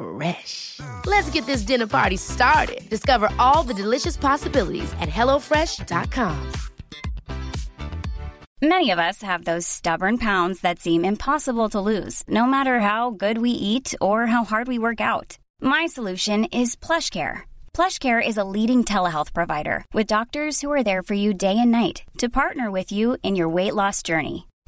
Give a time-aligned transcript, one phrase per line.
[0.00, 0.80] Fresh.
[1.06, 2.88] Let's get this dinner party started.
[2.88, 6.52] Discover all the delicious possibilities at hellofresh.com.
[8.62, 13.10] Many of us have those stubborn pounds that seem impossible to lose, no matter how
[13.10, 15.38] good we eat or how hard we work out.
[15.62, 17.48] My solution is PlushCare.
[17.72, 21.70] PlushCare is a leading telehealth provider with doctors who are there for you day and
[21.70, 24.49] night to partner with you in your weight loss journey.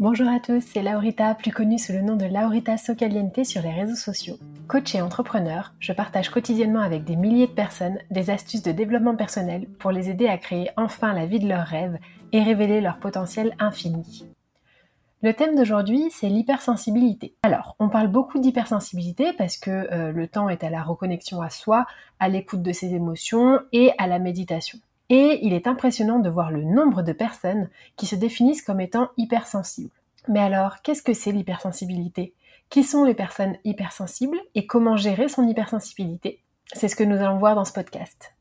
[0.00, 3.70] Bonjour à tous, c'est Laurita, plus connue sous le nom de Laurita Socaliente sur les
[3.70, 4.38] réseaux sociaux.
[4.66, 9.14] Coach et entrepreneur, je partage quotidiennement avec des milliers de personnes des astuces de développement
[9.14, 11.98] personnel pour les aider à créer enfin la vie de leurs rêves
[12.32, 14.24] et révéler leur potentiel infini.
[15.20, 17.34] Le thème d'aujourd'hui, c'est l'hypersensibilité.
[17.42, 21.50] Alors, on parle beaucoup d'hypersensibilité parce que euh, le temps est à la reconnexion à
[21.50, 21.84] soi,
[22.20, 24.78] à l'écoute de ses émotions et à la méditation.
[25.10, 29.10] Et il est impressionnant de voir le nombre de personnes qui se définissent comme étant
[29.16, 29.90] hypersensibles.
[30.28, 32.32] Mais alors, qu'est-ce que c'est l'hypersensibilité?
[32.68, 36.40] Qui sont les personnes hypersensibles et comment gérer son hypersensibilité?
[36.72, 38.34] C'est ce que nous allons voir dans ce podcast.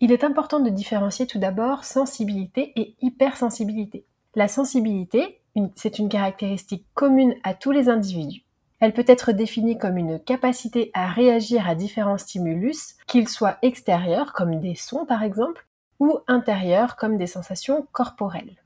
[0.00, 4.04] Il est important de différencier tout d'abord sensibilité et hypersensibilité.
[4.34, 5.40] La sensibilité,
[5.76, 8.42] c'est une caractéristique commune à tous les individus.
[8.80, 14.32] Elle peut être définie comme une capacité à réagir à différents stimulus, qu'ils soient extérieurs,
[14.32, 15.66] comme des sons par exemple,
[16.00, 18.56] ou intérieurs, comme des sensations corporelles.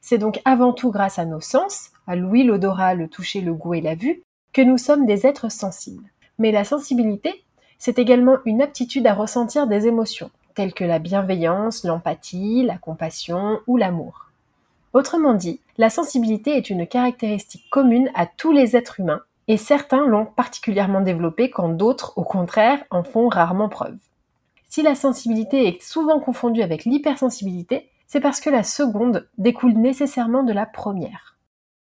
[0.00, 3.74] C'est donc avant tout grâce à nos sens, à l'ouïe, l'odorat, le toucher, le goût
[3.74, 4.22] et la vue,
[4.52, 6.10] que nous sommes des êtres sensibles.
[6.38, 7.44] Mais la sensibilité,
[7.78, 13.60] c'est également une aptitude à ressentir des émotions, telles que la bienveillance, l'empathie, la compassion
[13.66, 14.26] ou l'amour.
[14.94, 20.06] Autrement dit, la sensibilité est une caractéristique commune à tous les êtres humains, et certains
[20.06, 23.98] l'ont particulièrement développée quand d'autres, au contraire, en font rarement preuve.
[24.68, 30.42] Si la sensibilité est souvent confondue avec l'hypersensibilité, c'est parce que la seconde découle nécessairement
[30.42, 31.38] de la première.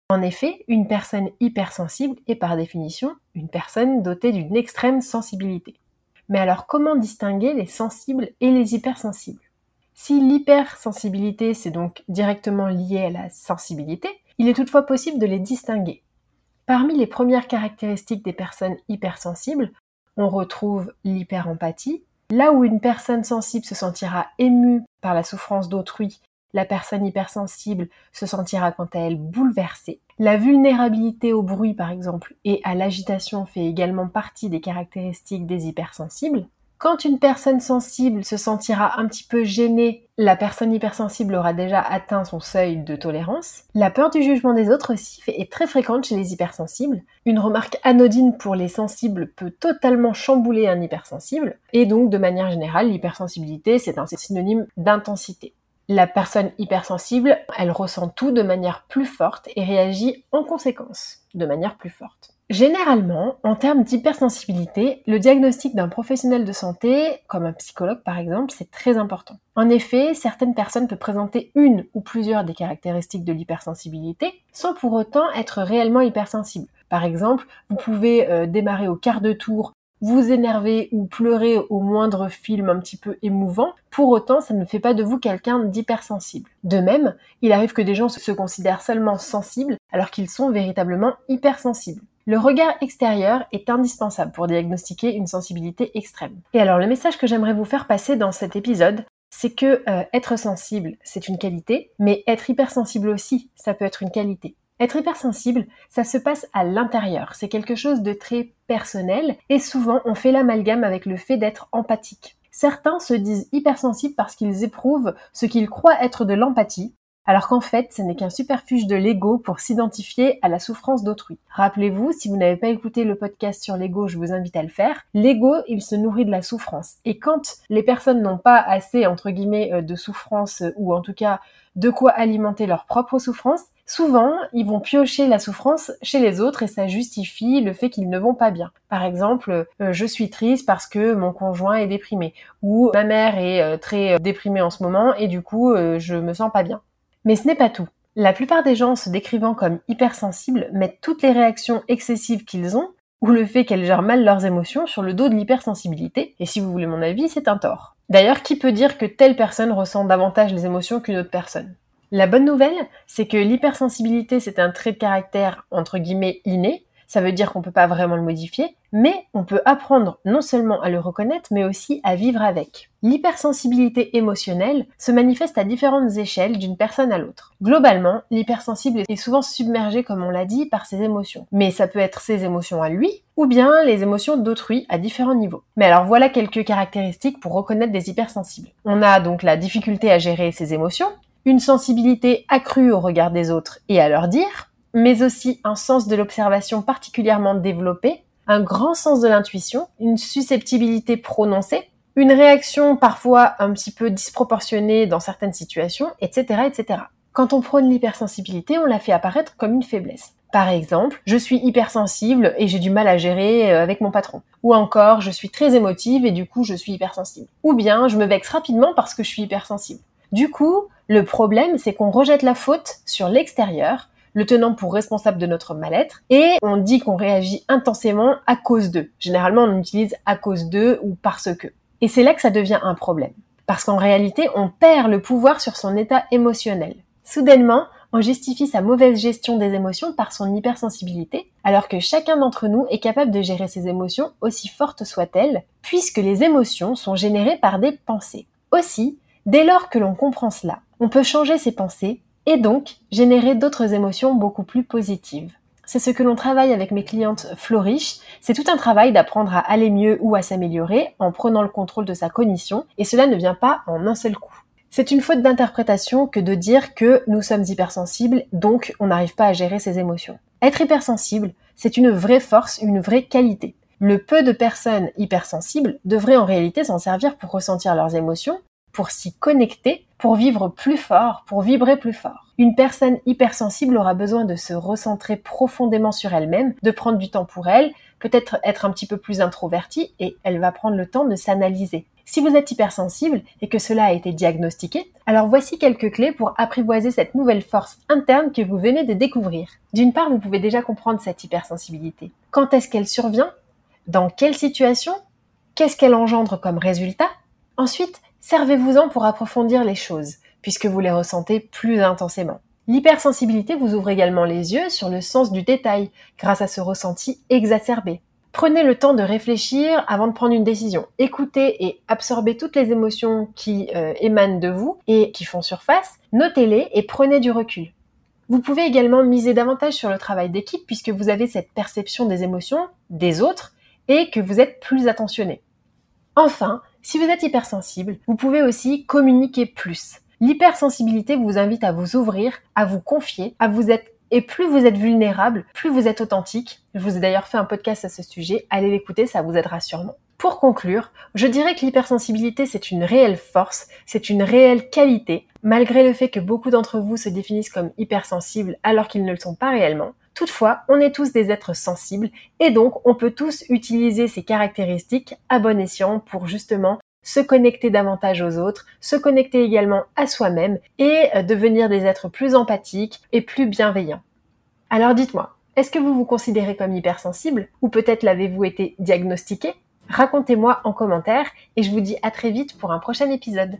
[0.09, 5.79] En effet, une personne hypersensible est par définition une personne dotée d'une extrême sensibilité.
[6.29, 9.41] Mais alors comment distinguer les sensibles et les hypersensibles?
[9.95, 15.39] Si l'hypersensibilité c'est donc directement lié à la sensibilité, il est toutefois possible de les
[15.39, 16.03] distinguer.
[16.65, 19.71] Parmi les premières caractéristiques des personnes hypersensibles,
[20.17, 22.03] on retrouve l'hyperempathie.
[22.31, 26.19] Là où une personne sensible se sentira émue par la souffrance d'autrui,
[26.53, 29.99] la personne hypersensible se sentira quant à elle bouleversée.
[30.17, 35.67] La vulnérabilité au bruit par exemple et à l'agitation fait également partie des caractéristiques des
[35.67, 36.47] hypersensibles.
[36.85, 41.81] Quand une personne sensible se sentira un petit peu gênée, la personne hypersensible aura déjà
[41.81, 43.63] atteint son seuil de tolérance.
[43.73, 47.01] La peur du jugement des autres aussi est très fréquente chez les hypersensibles.
[47.25, 51.57] Une remarque anodine pour les sensibles peut totalement chambouler un hypersensible.
[51.73, 55.55] Et donc, de manière générale, l'hypersensibilité, c'est un synonyme d'intensité.
[55.87, 61.47] La personne hypersensible, elle ressent tout de manière plus forte et réagit en conséquence, de
[61.47, 62.34] manière plus forte.
[62.51, 68.53] Généralement, en termes d'hypersensibilité, le diagnostic d'un professionnel de santé, comme un psychologue par exemple,
[68.55, 69.37] c'est très important.
[69.55, 74.93] En effet, certaines personnes peuvent présenter une ou plusieurs des caractéristiques de l'hypersensibilité sans pour
[74.93, 76.67] autant être réellement hypersensibles.
[76.87, 81.79] Par exemple, vous pouvez euh, démarrer au quart de tour, vous énerver ou pleurer au
[81.79, 85.63] moindre film un petit peu émouvant, pour autant ça ne fait pas de vous quelqu'un
[85.63, 86.51] d'hypersensible.
[86.63, 91.15] De même, il arrive que des gens se considèrent seulement sensibles alors qu'ils sont véritablement
[91.27, 92.03] hypersensibles.
[92.27, 96.41] Le regard extérieur est indispensable pour diagnostiquer une sensibilité extrême.
[96.53, 100.03] Et alors le message que j'aimerais vous faire passer dans cet épisode, c'est que euh,
[100.11, 104.55] être sensible, c'est une qualité, mais être hypersensible aussi, ça peut être une qualité.
[104.79, 110.01] Être hypersensible, ça se passe à l'intérieur, c'est quelque chose de très personnel et souvent
[110.05, 112.37] on fait l'amalgame avec le fait d'être empathique.
[112.49, 116.95] Certains se disent hypersensibles parce qu'ils éprouvent ce qu'ils croient être de l'empathie,
[117.25, 121.39] alors qu'en fait, ce n'est qu'un superfuge de l'ego pour s'identifier à la souffrance d'autrui.
[121.49, 124.69] Rappelez-vous, si vous n'avez pas écouté le podcast sur l'ego, je vous invite à le
[124.69, 125.01] faire.
[125.13, 126.95] L'ego, il se nourrit de la souffrance.
[127.03, 131.01] Et quand les personnes n'ont pas assez, entre guillemets, euh, de souffrance, euh, ou en
[131.01, 131.39] tout cas
[131.75, 136.63] de quoi alimenter leur propre souffrance, Souvent, ils vont piocher la souffrance chez les autres
[136.63, 138.71] et ça justifie le fait qu'ils ne vont pas bien.
[138.89, 142.33] Par exemple, euh, je suis triste parce que mon conjoint est déprimé
[142.63, 146.51] ou ma mère est très déprimée en ce moment et du coup, je me sens
[146.51, 146.81] pas bien.
[147.25, 147.87] Mais ce n'est pas tout.
[148.15, 152.91] La plupart des gens se décrivant comme hypersensibles mettent toutes les réactions excessives qu'ils ont,
[153.21, 156.59] ou le fait qu'elles gèrent mal leurs émotions sur le dos de l'hypersensibilité, et si
[156.59, 157.95] vous voulez mon avis, c'est un tort.
[158.09, 161.75] D'ailleurs, qui peut dire que telle personne ressent davantage les émotions qu'une autre personne?
[162.11, 167.21] La bonne nouvelle, c'est que l'hypersensibilité, c'est un trait de caractère entre guillemets inné, ça
[167.21, 170.89] veut dire qu'on peut pas vraiment le modifier, mais on peut apprendre non seulement à
[170.89, 172.89] le reconnaître, mais aussi à vivre avec.
[173.03, 177.53] L'hypersensibilité émotionnelle se manifeste à différentes échelles d'une personne à l'autre.
[177.61, 181.45] Globalement, l'hypersensible est souvent submergé, comme on l'a dit, par ses émotions.
[181.51, 185.35] Mais ça peut être ses émotions à lui, ou bien les émotions d'autrui à différents
[185.35, 185.63] niveaux.
[185.75, 188.69] Mais alors voilà quelques caractéristiques pour reconnaître des hypersensibles.
[188.85, 191.09] On a donc la difficulté à gérer ses émotions,
[191.45, 196.07] une sensibilité accrue au regard des autres et à leur dire, mais aussi un sens
[196.07, 203.55] de l'observation particulièrement développé, un grand sens de l'intuition, une susceptibilité prononcée, une réaction parfois
[203.59, 207.01] un petit peu disproportionnée dans certaines situations, etc., etc.
[207.33, 210.33] Quand on prône l'hypersensibilité, on la fait apparaître comme une faiblesse.
[210.53, 214.41] Par exemple, je suis hypersensible et j'ai du mal à gérer euh, avec mon patron.
[214.63, 217.47] Ou encore, je suis très émotive et du coup, je suis hypersensible.
[217.63, 219.99] Ou bien, je me vexe rapidement parce que je suis hypersensible.
[220.31, 225.39] Du coup, le problème, c'est qu'on rejette la faute sur l'extérieur le tenant pour responsable
[225.39, 229.09] de notre mal-être, et on dit qu'on réagit intensément à cause d'eux.
[229.17, 231.69] Généralement, on utilise à cause d'eux ou parce que.
[232.01, 233.33] Et c'est là que ça devient un problème.
[233.65, 236.95] Parce qu'en réalité, on perd le pouvoir sur son état émotionnel.
[237.23, 242.67] Soudainement, on justifie sa mauvaise gestion des émotions par son hypersensibilité, alors que chacun d'entre
[242.67, 247.57] nous est capable de gérer ses émotions aussi fortes soient-elles, puisque les émotions sont générées
[247.57, 248.47] par des pensées.
[248.71, 253.55] Aussi, dès lors que l'on comprend cela, on peut changer ses pensées et donc générer
[253.55, 255.53] d'autres émotions beaucoup plus positives.
[255.85, 258.17] C'est ce que l'on travaille avec mes clientes floriches.
[258.41, 262.05] C'est tout un travail d'apprendre à aller mieux ou à s'améliorer en prenant le contrôle
[262.05, 264.61] de sa cognition et cela ne vient pas en un seul coup.
[264.89, 269.47] C'est une faute d'interprétation que de dire que nous sommes hypersensibles, donc on n'arrive pas
[269.47, 270.39] à gérer ses émotions.
[270.61, 273.75] Être hypersensible, c'est une vraie force, une vraie qualité.
[273.99, 278.59] Le peu de personnes hypersensibles devraient en réalité s'en servir pour ressentir leurs émotions,
[278.95, 282.47] pour s'y connecter, pour vivre plus fort, pour vibrer plus fort.
[282.57, 287.43] Une personne hypersensible aura besoin de se recentrer profondément sur elle-même, de prendre du temps
[287.43, 291.25] pour elle, peut-être être un petit peu plus introvertie et elle va prendre le temps
[291.25, 292.05] de s'analyser.
[292.23, 296.53] Si vous êtes hypersensible et que cela a été diagnostiqué, alors voici quelques clés pour
[296.57, 299.67] apprivoiser cette nouvelle force interne que vous venez de découvrir.
[299.93, 302.31] D'une part, vous pouvez déjà comprendre cette hypersensibilité.
[302.49, 303.51] Quand est-ce qu'elle survient?
[304.07, 305.13] Dans quelle situation?
[305.75, 307.29] Qu'est-ce qu'elle engendre comme résultat?
[307.77, 312.59] Ensuite, servez-vous-en pour approfondir les choses, puisque vous les ressentez plus intensément.
[312.87, 317.39] L'hypersensibilité vous ouvre également les yeux sur le sens du détail, grâce à ce ressenti
[317.49, 318.21] exacerbé.
[318.51, 321.07] Prenez le temps de réfléchir avant de prendre une décision.
[321.17, 326.19] Écoutez et absorbez toutes les émotions qui euh, émanent de vous et qui font surface.
[326.31, 327.93] Notez-les et prenez du recul.
[328.47, 332.43] Vous pouvez également miser davantage sur le travail d'équipe puisque vous avez cette perception des
[332.43, 333.73] émotions des autres
[334.07, 335.63] et que vous êtes plus attentionné.
[336.35, 340.21] Enfin, si vous êtes hypersensible, vous pouvez aussi communiquer plus.
[340.41, 344.87] L'hypersensibilité vous invite à vous ouvrir, à vous confier, à vous être et plus vous
[344.87, 346.81] êtes vulnérable, plus vous êtes authentique.
[346.95, 349.81] Je vous ai d'ailleurs fait un podcast à ce sujet, allez l'écouter, ça vous aidera
[349.81, 350.15] sûrement.
[350.39, 356.03] Pour conclure, je dirais que l'hypersensibilité c'est une réelle force, c'est une réelle qualité, malgré
[356.03, 359.53] le fait que beaucoup d'entre vous se définissent comme hypersensibles alors qu'ils ne le sont
[359.53, 360.13] pas réellement.
[360.35, 365.35] Toutefois, on est tous des êtres sensibles et donc on peut tous utiliser ces caractéristiques
[365.47, 370.77] à bon escient pour justement se connecter davantage aux autres, se connecter également à soi-même
[370.99, 374.21] et euh, devenir des êtres plus empathiques et plus bienveillants.
[374.89, 379.73] Alors dites-moi, est-ce que vous vous considérez comme hypersensible ou peut-être l'avez-vous été diagnostiqué?
[380.09, 383.79] Racontez-moi en commentaire et je vous dis à très vite pour un prochain épisode.